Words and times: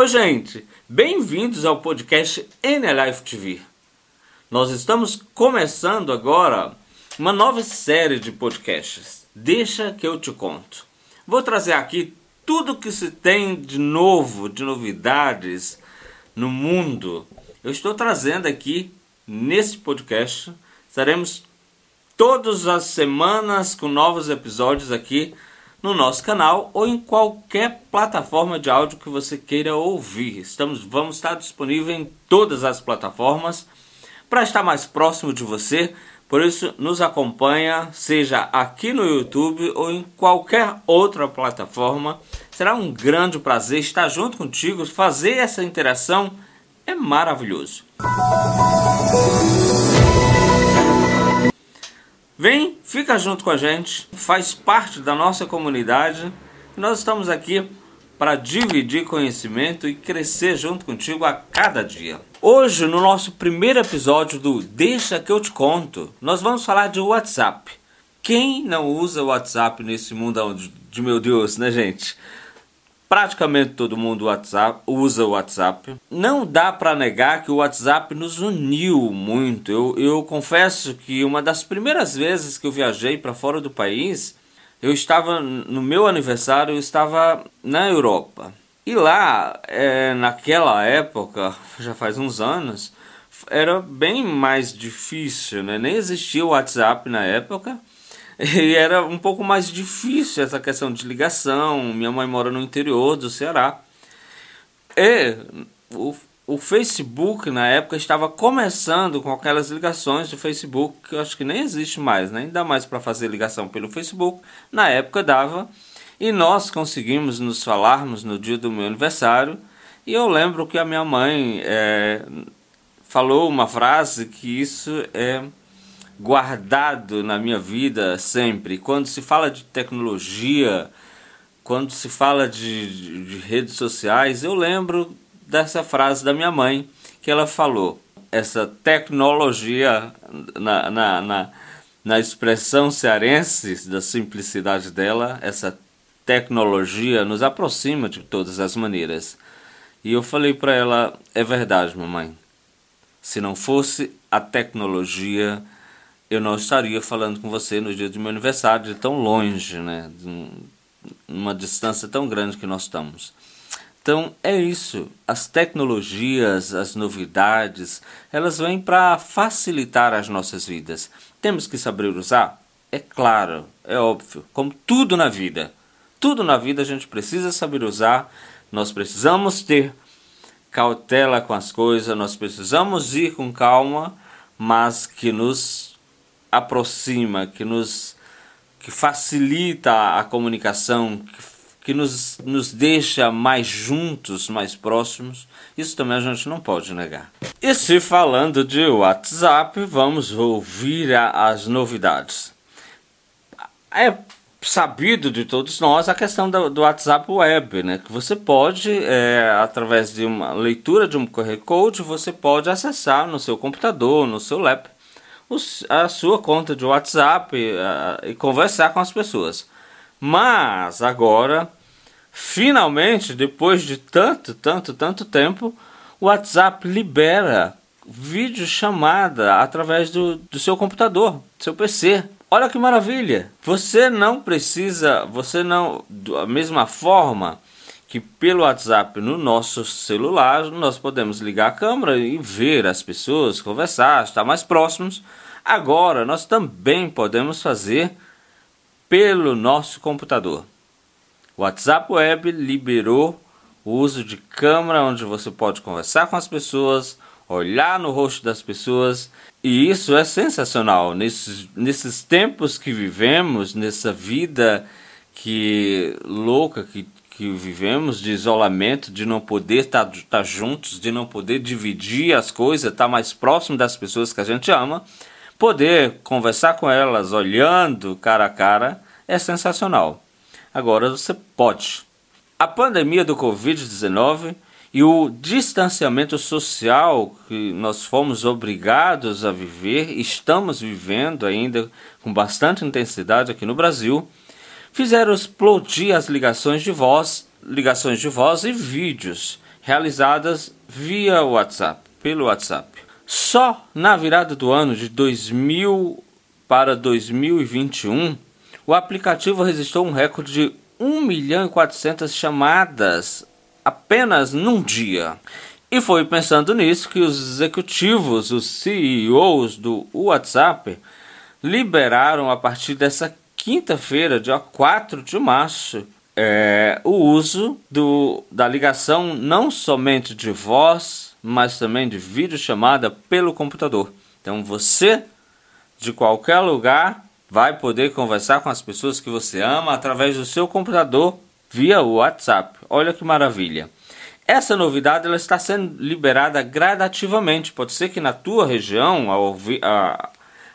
Oi, 0.00 0.08
gente, 0.08 0.66
bem-vindos 0.88 1.66
ao 1.66 1.82
podcast 1.82 2.48
NLife 2.62 3.22
TV. 3.22 3.60
Nós 4.50 4.70
estamos 4.70 5.22
começando 5.34 6.10
agora 6.10 6.74
uma 7.18 7.34
nova 7.34 7.62
série 7.62 8.18
de 8.18 8.32
podcasts. 8.32 9.26
Deixa 9.34 9.92
que 9.92 10.06
eu 10.06 10.18
te 10.18 10.32
conto. 10.32 10.86
Vou 11.26 11.42
trazer 11.42 11.74
aqui 11.74 12.14
tudo 12.46 12.78
que 12.78 12.90
se 12.90 13.10
tem 13.10 13.54
de 13.60 13.78
novo, 13.78 14.48
de 14.48 14.62
novidades 14.62 15.78
no 16.34 16.48
mundo. 16.48 17.26
Eu 17.62 17.70
estou 17.70 17.92
trazendo 17.92 18.48
aqui 18.48 18.90
nesse 19.26 19.76
podcast. 19.76 20.50
Estaremos 20.88 21.44
todas 22.16 22.66
as 22.66 22.84
semanas 22.84 23.74
com 23.74 23.86
novos 23.86 24.30
episódios 24.30 24.90
aqui 24.90 25.34
no 25.82 25.94
nosso 25.94 26.22
canal 26.22 26.70
ou 26.74 26.86
em 26.86 26.98
qualquer 26.98 27.82
plataforma 27.90 28.58
de 28.58 28.70
áudio 28.70 28.98
que 28.98 29.08
você 29.08 29.36
queira 29.36 29.74
ouvir. 29.74 30.38
Estamos, 30.38 30.82
vamos 30.84 31.16
estar 31.16 31.34
disponível 31.34 31.94
em 31.94 32.10
todas 32.28 32.64
as 32.64 32.80
plataformas 32.80 33.66
para 34.28 34.42
estar 34.42 34.62
mais 34.62 34.86
próximo 34.86 35.32
de 35.32 35.42
você. 35.42 35.94
Por 36.28 36.42
isso, 36.42 36.72
nos 36.78 37.00
acompanha, 37.00 37.88
seja 37.92 38.48
aqui 38.52 38.92
no 38.92 39.04
YouTube 39.04 39.72
ou 39.74 39.90
em 39.90 40.04
qualquer 40.16 40.76
outra 40.86 41.26
plataforma. 41.26 42.20
Será 42.50 42.74
um 42.74 42.92
grande 42.92 43.38
prazer 43.38 43.80
estar 43.80 44.08
junto 44.08 44.36
contigo, 44.36 44.86
fazer 44.86 45.38
essa 45.38 45.64
interação 45.64 46.32
é 46.86 46.94
maravilhoso. 46.94 47.84
Vem, 52.40 52.78
fica 52.82 53.18
junto 53.18 53.44
com 53.44 53.50
a 53.50 53.56
gente, 53.58 54.08
faz 54.12 54.54
parte 54.54 55.00
da 55.00 55.14
nossa 55.14 55.44
comunidade. 55.44 56.32
Nós 56.74 57.00
estamos 57.00 57.28
aqui 57.28 57.68
para 58.18 58.34
dividir 58.34 59.04
conhecimento 59.04 59.86
e 59.86 59.94
crescer 59.94 60.56
junto 60.56 60.86
contigo 60.86 61.26
a 61.26 61.34
cada 61.34 61.84
dia. 61.84 62.18
Hoje, 62.40 62.86
no 62.86 62.98
nosso 62.98 63.32
primeiro 63.32 63.78
episódio 63.78 64.40
do 64.40 64.62
Deixa 64.62 65.20
que 65.20 65.30
eu 65.30 65.38
te 65.38 65.52
conto, 65.52 66.14
nós 66.18 66.40
vamos 66.40 66.64
falar 66.64 66.86
de 66.86 66.98
WhatsApp. 66.98 67.72
Quem 68.22 68.64
não 68.64 68.88
usa 68.88 69.22
WhatsApp 69.22 69.82
nesse 69.82 70.14
mundo 70.14 70.56
de 70.90 71.02
meu 71.02 71.20
Deus, 71.20 71.58
né, 71.58 71.70
gente? 71.70 72.16
Praticamente 73.10 73.72
todo 73.72 73.96
mundo 73.96 74.26
WhatsApp, 74.26 74.82
usa 74.86 75.24
o 75.24 75.30
WhatsApp. 75.30 75.96
Não 76.08 76.46
dá 76.46 76.70
para 76.70 76.94
negar 76.94 77.42
que 77.42 77.50
o 77.50 77.56
WhatsApp 77.56 78.14
nos 78.14 78.38
uniu 78.38 79.10
muito. 79.10 79.72
Eu, 79.72 79.96
eu 79.98 80.22
confesso 80.22 80.94
que 80.94 81.24
uma 81.24 81.42
das 81.42 81.64
primeiras 81.64 82.14
vezes 82.16 82.56
que 82.56 82.68
eu 82.68 82.70
viajei 82.70 83.18
para 83.18 83.34
fora 83.34 83.60
do 83.60 83.68
país, 83.68 84.38
eu 84.80 84.92
estava 84.92 85.40
no 85.40 85.82
meu 85.82 86.06
aniversário, 86.06 86.72
eu 86.72 86.78
estava 86.78 87.44
na 87.64 87.88
Europa. 87.88 88.54
E 88.86 88.94
lá, 88.94 89.58
é, 89.66 90.14
naquela 90.14 90.84
época, 90.84 91.52
já 91.80 91.96
faz 91.96 92.16
uns 92.16 92.40
anos, 92.40 92.92
era 93.50 93.80
bem 93.80 94.24
mais 94.24 94.72
difícil, 94.72 95.64
né? 95.64 95.78
Nem 95.78 95.96
existia 95.96 96.46
o 96.46 96.50
WhatsApp 96.50 97.10
na 97.10 97.24
época. 97.24 97.76
E 98.56 98.74
era 98.74 99.04
um 99.04 99.18
pouco 99.18 99.44
mais 99.44 99.70
difícil 99.70 100.42
essa 100.42 100.58
questão 100.58 100.90
de 100.92 101.06
ligação. 101.06 101.92
Minha 101.92 102.10
mãe 102.10 102.26
mora 102.26 102.50
no 102.50 102.60
interior 102.60 103.16
do 103.16 103.28
Ceará. 103.28 103.80
E 104.96 105.36
o, 105.94 106.14
o 106.46 106.58
Facebook 106.58 107.50
na 107.50 107.66
época 107.68 107.96
estava 107.96 108.28
começando 108.28 109.20
com 109.20 109.30
aquelas 109.30 109.70
ligações 109.70 110.30
do 110.30 110.38
Facebook 110.38 111.08
que 111.08 111.14
eu 111.14 111.20
acho 111.20 111.36
que 111.36 111.44
nem 111.44 111.62
existe 111.62 112.00
mais, 112.00 112.30
né? 112.30 112.40
ainda 112.40 112.64
mais 112.64 112.86
para 112.86 112.98
fazer 112.98 113.28
ligação 113.28 113.68
pelo 113.68 113.90
Facebook. 113.90 114.40
Na 114.72 114.88
época 114.88 115.22
dava. 115.22 115.68
E 116.18 116.32
nós 116.32 116.70
conseguimos 116.70 117.40
nos 117.40 117.62
falarmos 117.62 118.24
no 118.24 118.38
dia 118.38 118.56
do 118.56 118.70
meu 118.70 118.86
aniversário. 118.86 119.58
E 120.06 120.14
eu 120.14 120.28
lembro 120.28 120.66
que 120.66 120.78
a 120.78 120.84
minha 120.84 121.04
mãe 121.04 121.60
é, 121.62 122.22
falou 123.06 123.48
uma 123.48 123.66
frase 123.66 124.26
que 124.26 124.60
isso 124.60 125.04
é 125.12 125.42
guardado 126.20 127.22
na 127.22 127.38
minha 127.38 127.58
vida 127.58 128.18
sempre. 128.18 128.76
Quando 128.76 129.06
se 129.06 129.22
fala 129.22 129.50
de 129.50 129.64
tecnologia, 129.64 130.90
quando 131.64 131.90
se 131.92 132.10
fala 132.10 132.46
de, 132.46 132.90
de, 132.90 133.24
de, 133.24 133.38
redes 133.38 133.74
sociais, 133.74 134.44
eu 134.44 134.54
lembro 134.54 135.16
dessa 135.46 135.82
frase 135.82 136.22
da 136.22 136.34
minha 136.34 136.50
mãe 136.50 136.88
que 137.22 137.30
ela 137.30 137.46
falou. 137.46 138.02
Essa 138.30 138.66
tecnologia, 138.66 140.12
na, 140.58 140.90
na, 140.90 141.22
na, 141.22 141.50
na 142.04 142.20
expressão 142.20 142.90
cearense 142.90 143.88
da 143.88 144.02
simplicidade 144.02 144.90
dela, 144.90 145.38
essa 145.40 145.76
tecnologia 146.26 147.24
nos 147.24 147.42
aproxima 147.42 148.10
de 148.10 148.20
todas 148.20 148.60
as 148.60 148.76
maneiras. 148.76 149.38
E 150.04 150.12
eu 150.12 150.22
falei 150.22 150.52
para 150.52 150.74
ela: 150.74 151.18
é 151.34 151.42
verdade, 151.42 151.96
mamãe. 151.96 152.36
Se 153.22 153.40
não 153.40 153.56
fosse 153.56 154.12
a 154.30 154.38
tecnologia, 154.38 155.62
eu 156.30 156.40
não 156.40 156.54
estaria 156.54 157.02
falando 157.02 157.40
com 157.40 157.50
você 157.50 157.80
no 157.80 157.92
dia 157.92 158.08
do 158.08 158.20
meu 158.20 158.30
aniversário, 158.30 158.86
de 158.86 158.94
tão 158.94 159.20
longe, 159.20 159.78
né? 159.78 160.08
Uma 161.26 161.52
distância 161.52 162.06
tão 162.06 162.28
grande 162.28 162.56
que 162.56 162.66
nós 162.66 162.82
estamos. 162.82 163.32
Então 164.00 164.32
é 164.40 164.56
isso. 164.56 165.08
As 165.26 165.48
tecnologias, 165.48 166.72
as 166.72 166.94
novidades, 166.94 168.00
elas 168.32 168.58
vêm 168.58 168.80
para 168.80 169.18
facilitar 169.18 170.14
as 170.14 170.28
nossas 170.28 170.66
vidas. 170.66 171.10
Temos 171.42 171.66
que 171.66 171.76
saber 171.76 172.06
usar? 172.06 172.62
É 172.92 173.00
claro, 173.00 173.66
é 173.84 173.98
óbvio. 173.98 174.44
Como 174.52 174.72
tudo 174.86 175.16
na 175.16 175.28
vida. 175.28 175.72
Tudo 176.20 176.44
na 176.44 176.56
vida 176.56 176.82
a 176.82 176.84
gente 176.84 177.08
precisa 177.08 177.50
saber 177.50 177.82
usar. 177.82 178.32
Nós 178.70 178.92
precisamos 178.92 179.62
ter 179.62 179.92
cautela 180.70 181.40
com 181.40 181.52
as 181.52 181.72
coisas, 181.72 182.16
nós 182.16 182.36
precisamos 182.36 183.16
ir 183.16 183.34
com 183.34 183.52
calma, 183.52 184.16
mas 184.56 185.06
que 185.06 185.32
nos 185.32 185.89
aproxima, 186.50 187.46
que 187.46 187.64
nos 187.64 188.16
que 188.80 188.90
facilita 188.90 190.18
a 190.18 190.24
comunicação, 190.24 191.18
que, 191.18 191.42
que 191.84 191.94
nos, 191.94 192.38
nos 192.44 192.72
deixa 192.72 193.30
mais 193.30 193.66
juntos, 193.66 194.48
mais 194.48 194.74
próximos, 194.74 195.46
isso 195.76 195.94
também 195.94 196.16
a 196.16 196.20
gente 196.20 196.48
não 196.48 196.58
pode 196.58 196.94
negar. 196.94 197.30
E 197.60 197.74
se 197.74 198.00
falando 198.00 198.64
de 198.64 198.86
WhatsApp, 198.86 199.84
vamos 199.84 200.32
ouvir 200.32 201.14
a, 201.14 201.48
as 201.48 201.66
novidades. 201.66 202.54
É 203.92 204.14
sabido 204.62 205.30
de 205.30 205.44
todos 205.44 205.80
nós 205.80 206.08
a 206.08 206.14
questão 206.14 206.50
do, 206.50 206.68
do 206.68 206.82
WhatsApp 206.82 207.30
Web, 207.30 207.82
né? 207.82 207.98
Que 207.98 208.12
você 208.12 208.36
pode, 208.36 208.90
é, 208.92 209.58
através 209.62 210.12
de 210.12 210.24
uma 210.24 210.52
leitura 210.52 211.08
de 211.08 211.16
um 211.16 211.26
QR 211.26 211.56
Code, 211.58 212.02
você 212.02 212.30
pode 212.30 212.68
acessar 212.68 213.26
no 213.26 213.38
seu 213.38 213.56
computador, 213.56 214.26
no 214.26 214.38
seu 214.38 214.58
laptop, 214.58 214.99
a 215.88 216.08
sua 216.08 216.38
conta 216.38 216.76
de 216.76 216.84
WhatsApp 216.84 217.56
e 218.24 218.34
conversar 218.34 218.92
com 218.92 219.00
as 219.00 219.12
pessoas. 219.12 219.66
Mas 220.20 221.02
agora, 221.02 221.70
finalmente, 222.30 223.34
depois 223.34 223.82
de 223.82 223.96
tanto, 223.96 224.54
tanto, 224.54 224.94
tanto 224.94 225.24
tempo, 225.24 225.74
o 226.20 226.26
WhatsApp 226.26 226.86
libera 226.86 227.74
vídeo 228.06 228.66
chamada 228.66 229.60
através 229.60 230.10
do, 230.10 230.36
do 230.36 230.58
seu 230.58 230.76
computador, 230.76 231.42
do 231.58 231.64
seu 231.64 231.74
PC. 231.74 232.24
Olha 232.50 232.68
que 232.68 232.78
maravilha! 232.78 233.50
Você 233.62 234.10
não 234.10 234.40
precisa, 234.40 235.24
você 235.26 235.62
não, 235.62 236.04
da 236.08 236.46
mesma 236.46 236.86
forma 236.86 237.58
que 238.10 238.18
pelo 238.18 238.64
WhatsApp 238.64 239.20
no 239.20 239.38
nosso 239.38 239.84
celular 239.84 240.64
nós 240.64 240.98
podemos 240.98 241.38
ligar 241.40 241.68
a 241.68 241.72
câmera 241.72 242.18
e 242.18 242.36
ver 242.38 242.84
as 242.84 243.04
pessoas, 243.04 243.62
conversar, 243.62 244.24
estar 244.24 244.42
mais 244.42 244.64
próximos. 244.64 245.22
Agora 245.64 246.24
nós 246.24 246.44
também 246.44 247.08
podemos 247.08 247.62
fazer 247.62 248.10
pelo 249.08 249.54
nosso 249.54 250.00
computador. 250.00 250.66
O 251.56 251.62
WhatsApp 251.62 252.12
Web 252.12 252.50
liberou 252.50 253.40
o 253.84 253.92
uso 253.92 254.24
de 254.24 254.36
câmera 254.36 255.04
onde 255.04 255.24
você 255.24 255.48
pode 255.48 255.80
conversar 255.80 256.26
com 256.26 256.34
as 256.34 256.48
pessoas, 256.48 257.16
olhar 257.48 258.00
no 258.00 258.10
rosto 258.10 258.44
das 258.44 258.60
pessoas, 258.60 259.30
e 259.62 259.88
isso 259.88 260.16
é 260.16 260.24
sensacional 260.24 261.14
nesses, 261.14 261.68
nesses 261.76 262.24
tempos 262.24 262.76
que 262.76 262.92
vivemos, 262.92 263.72
nessa 263.72 264.12
vida 264.12 264.84
que 265.32 266.18
louca 266.24 266.82
que, 266.82 267.06
que 267.40 267.50
vivemos 267.52 268.20
de 268.20 268.32
isolamento, 268.32 269.10
de 269.10 269.24
não 269.24 269.40
poder 269.40 269.86
estar 269.86 270.04
tá, 270.04 270.18
tá 270.28 270.42
juntos, 270.42 271.00
de 271.00 271.10
não 271.10 271.24
poder 271.24 271.58
dividir 271.58 272.34
as 272.34 272.50
coisas, 272.50 272.92
estar 272.92 273.06
tá 273.06 273.08
mais 273.08 273.32
próximo 273.32 273.78
das 273.78 273.96
pessoas 273.96 274.30
que 274.30 274.42
a 274.42 274.44
gente 274.44 274.70
ama, 274.70 275.02
poder 275.58 276.20
conversar 276.22 276.74
com 276.74 276.90
elas 276.90 277.32
olhando 277.32 278.14
cara 278.16 278.44
a 278.44 278.50
cara 278.50 279.02
é 279.26 279.38
sensacional. 279.38 280.22
Agora 280.74 281.08
você 281.08 281.32
pode. 281.32 282.02
A 282.58 282.68
pandemia 282.68 283.24
do 283.24 283.34
Covid-19 283.34 284.54
e 284.92 285.02
o 285.02 285.30
distanciamento 285.30 286.36
social 286.36 287.34
que 287.48 287.72
nós 287.72 288.04
fomos 288.04 288.44
obrigados 288.44 289.46
a 289.46 289.50
viver, 289.50 290.10
estamos 290.10 290.82
vivendo 290.82 291.46
ainda 291.46 291.90
com 292.22 292.34
bastante 292.34 292.84
intensidade 292.84 293.50
aqui 293.50 293.64
no 293.64 293.74
Brasil, 293.74 294.28
fizeram 294.92 295.32
explodir 295.32 296.14
as 296.14 296.28
ligações 296.28 296.82
de 296.82 296.92
voz, 296.92 297.48
ligações 297.62 298.20
de 298.20 298.28
voz 298.28 298.64
e 298.64 298.72
vídeos. 298.72 299.58
realizadas 299.82 300.74
via 300.86 301.42
WhatsApp, 301.42 302.00
pelo 302.22 302.44
WhatsApp. 302.44 303.00
Só 303.26 303.86
na 303.94 304.16
virada 304.16 304.54
do 304.54 304.70
ano 304.70 304.94
de 304.94 305.08
2000 305.08 306.22
para 306.68 306.94
2021, 306.94 308.36
o 308.86 308.92
aplicativo 308.92 309.62
registrou 309.62 310.06
um 310.06 310.12
recorde 310.12 310.52
de 310.52 310.72
1 310.98 311.22
milhão 311.22 311.66
e 311.66 311.68
400 311.68 312.34
chamadas 312.34 313.44
apenas 313.84 314.52
num 314.52 314.82
dia. 314.82 315.36
E 315.90 316.00
foi 316.00 316.24
pensando 316.24 316.74
nisso 316.74 317.08
que 317.08 317.20
os 317.20 317.36
executivos, 317.36 318.52
os 318.52 318.66
CEOs 318.66 319.76
do 319.76 320.06
WhatsApp, 320.12 320.98
liberaram 321.62 322.50
a 322.50 322.56
partir 322.56 322.94
dessa 322.94 323.34
quinta-feira, 323.62 324.40
dia 324.40 324.58
4 324.58 325.22
de 325.22 325.38
março, 325.38 326.06
é, 326.34 327.00
o 327.04 327.10
uso 327.10 327.78
do, 327.90 328.42
da 328.50 328.66
ligação 328.66 329.34
não 329.34 329.70
somente 329.70 330.34
de 330.34 330.50
voz, 330.50 331.34
mas 331.42 331.78
também 331.78 332.08
de 332.08 332.18
videochamada 332.18 333.10
pelo 333.10 333.52
computador. 333.52 334.12
Então 334.40 334.64
você, 334.64 335.22
de 335.98 336.12
qualquer 336.12 336.60
lugar, 336.60 337.24
vai 337.48 337.76
poder 337.76 338.12
conversar 338.12 338.60
com 338.60 338.70
as 338.70 338.80
pessoas 338.80 339.20
que 339.20 339.28
você 339.28 339.60
ama 339.60 339.92
através 339.92 340.36
do 340.36 340.44
seu 340.44 340.66
computador 340.66 341.38
via 341.70 342.00
WhatsApp. 342.00 342.78
Olha 342.88 343.12
que 343.12 343.24
maravilha. 343.24 343.90
Essa 344.46 344.76
novidade 344.76 345.26
ela 345.26 345.36
está 345.36 345.58
sendo 345.58 346.02
liberada 346.02 346.62
gradativamente. 346.62 347.72
Pode 347.72 347.92
ser 347.92 348.08
que 348.08 348.20
na 348.20 348.32
tua 348.32 348.66
região, 348.66 349.30
ao 349.30 349.42
ouvir, 349.42 349.80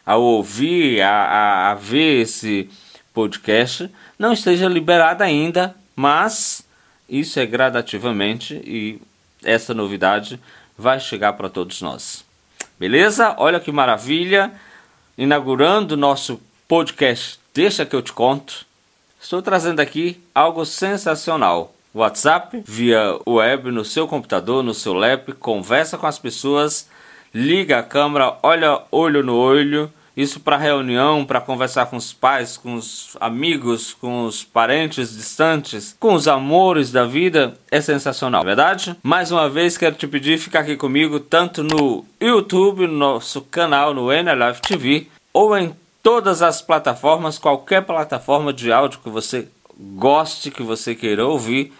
a, 0.05 0.15
ouvir 0.15 1.01
a, 1.01 1.09
a, 1.09 1.71
a 1.71 1.75
ver 1.75 2.21
esse 2.21 2.69
podcast, 3.13 3.89
não 4.19 4.33
esteja 4.33 4.67
liberada 4.67 5.23
ainda, 5.23 5.75
mas 5.95 6.65
isso 7.09 7.39
é 7.39 7.45
gradativamente 7.45 8.55
e 8.55 9.01
essa 9.43 9.73
novidade 9.73 10.39
vai 10.77 10.99
chegar 10.99 11.33
para 11.33 11.49
todos 11.49 11.81
nós. 11.81 12.25
Beleza? 12.79 13.35
Olha 13.37 13.59
que 13.59 13.71
maravilha! 13.71 14.51
Inaugurando 15.17 15.95
nosso 15.95 16.41
podcast 16.67 17.39
Deixa 17.55 17.85
que 17.85 17.95
eu 17.95 18.01
te 18.01 18.11
conto. 18.11 18.65
Estou 19.17 19.41
trazendo 19.41 19.79
aqui 19.79 20.21
algo 20.35 20.65
sensacional. 20.65 21.73
WhatsApp 21.93 22.61
via 22.67 23.17
web 23.25 23.71
no 23.71 23.85
seu 23.85 24.09
computador, 24.09 24.61
no 24.61 24.73
seu 24.73 24.91
laptop, 24.91 25.39
conversa 25.39 25.97
com 25.97 26.05
as 26.05 26.19
pessoas, 26.19 26.89
liga 27.35 27.79
a 27.79 27.83
câmera, 27.83 28.37
olha 28.41 28.81
olho 28.89 29.21
no 29.21 29.35
olho 29.35 29.91
isso 30.15 30.39
para 30.39 30.55
reunião, 30.55 31.25
para 31.25 31.41
conversar 31.41 31.87
com 31.87 31.97
os 31.97 32.13
pais, 32.13 32.55
com 32.55 32.75
os 32.75 33.17
amigos, 33.19 33.93
com 33.93 34.25
os 34.25 34.43
parentes 34.45 35.13
distantes, 35.13 35.95
com 35.99 36.13
os 36.13 36.27
amores 36.27 36.89
da 36.91 37.05
vida, 37.05 37.53
é 37.69 37.81
sensacional, 37.81 38.41
é 38.43 38.45
verdade? 38.45 38.95
Mais 39.03 39.29
uma 39.31 39.49
vez 39.49 39.77
quero 39.77 39.95
te 39.95 40.07
pedir 40.07 40.37
ficar 40.37 40.61
aqui 40.61 40.77
comigo 40.77 41.19
tanto 41.19 41.63
no 41.63 42.05
YouTube, 42.21 42.87
no 42.87 42.93
nosso 42.93 43.41
canal 43.41 43.93
no 43.93 44.09
NLife 44.09 44.61
TV, 44.61 45.07
ou 45.33 45.57
em 45.57 45.75
todas 46.01 46.41
as 46.41 46.61
plataformas, 46.61 47.37
qualquer 47.37 47.81
plataforma 47.81 48.53
de 48.53 48.71
áudio 48.71 49.01
que 49.03 49.09
você 49.09 49.49
goste, 49.77 50.49
que 50.49 50.63
você 50.63 50.95
queira 50.95 51.25
ouvir, 51.25 51.73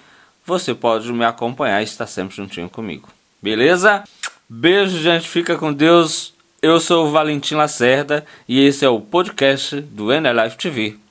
você 0.46 0.74
pode 0.74 1.12
me 1.14 1.24
acompanhar 1.24 1.80
e 1.80 1.86
estar 1.86 2.08
sempre 2.08 2.36
juntinho 2.36 2.70
comigo. 2.70 3.08
Beleza? 3.42 4.04
Beijo, 4.48 5.00
gente. 5.00 5.28
Fica 5.28 5.58
com 5.58 5.74
Deus. 5.74 6.34
Eu 6.62 6.80
sou 6.80 7.08
o 7.08 7.12
Valentim 7.12 7.56
Lacerda 7.56 8.26
e 8.48 8.64
esse 8.64 8.86
é 8.86 8.90
o 8.90 9.02
podcast 9.02 9.82
do 9.82 10.12
NLife 10.12 10.58
TV. 10.58 10.98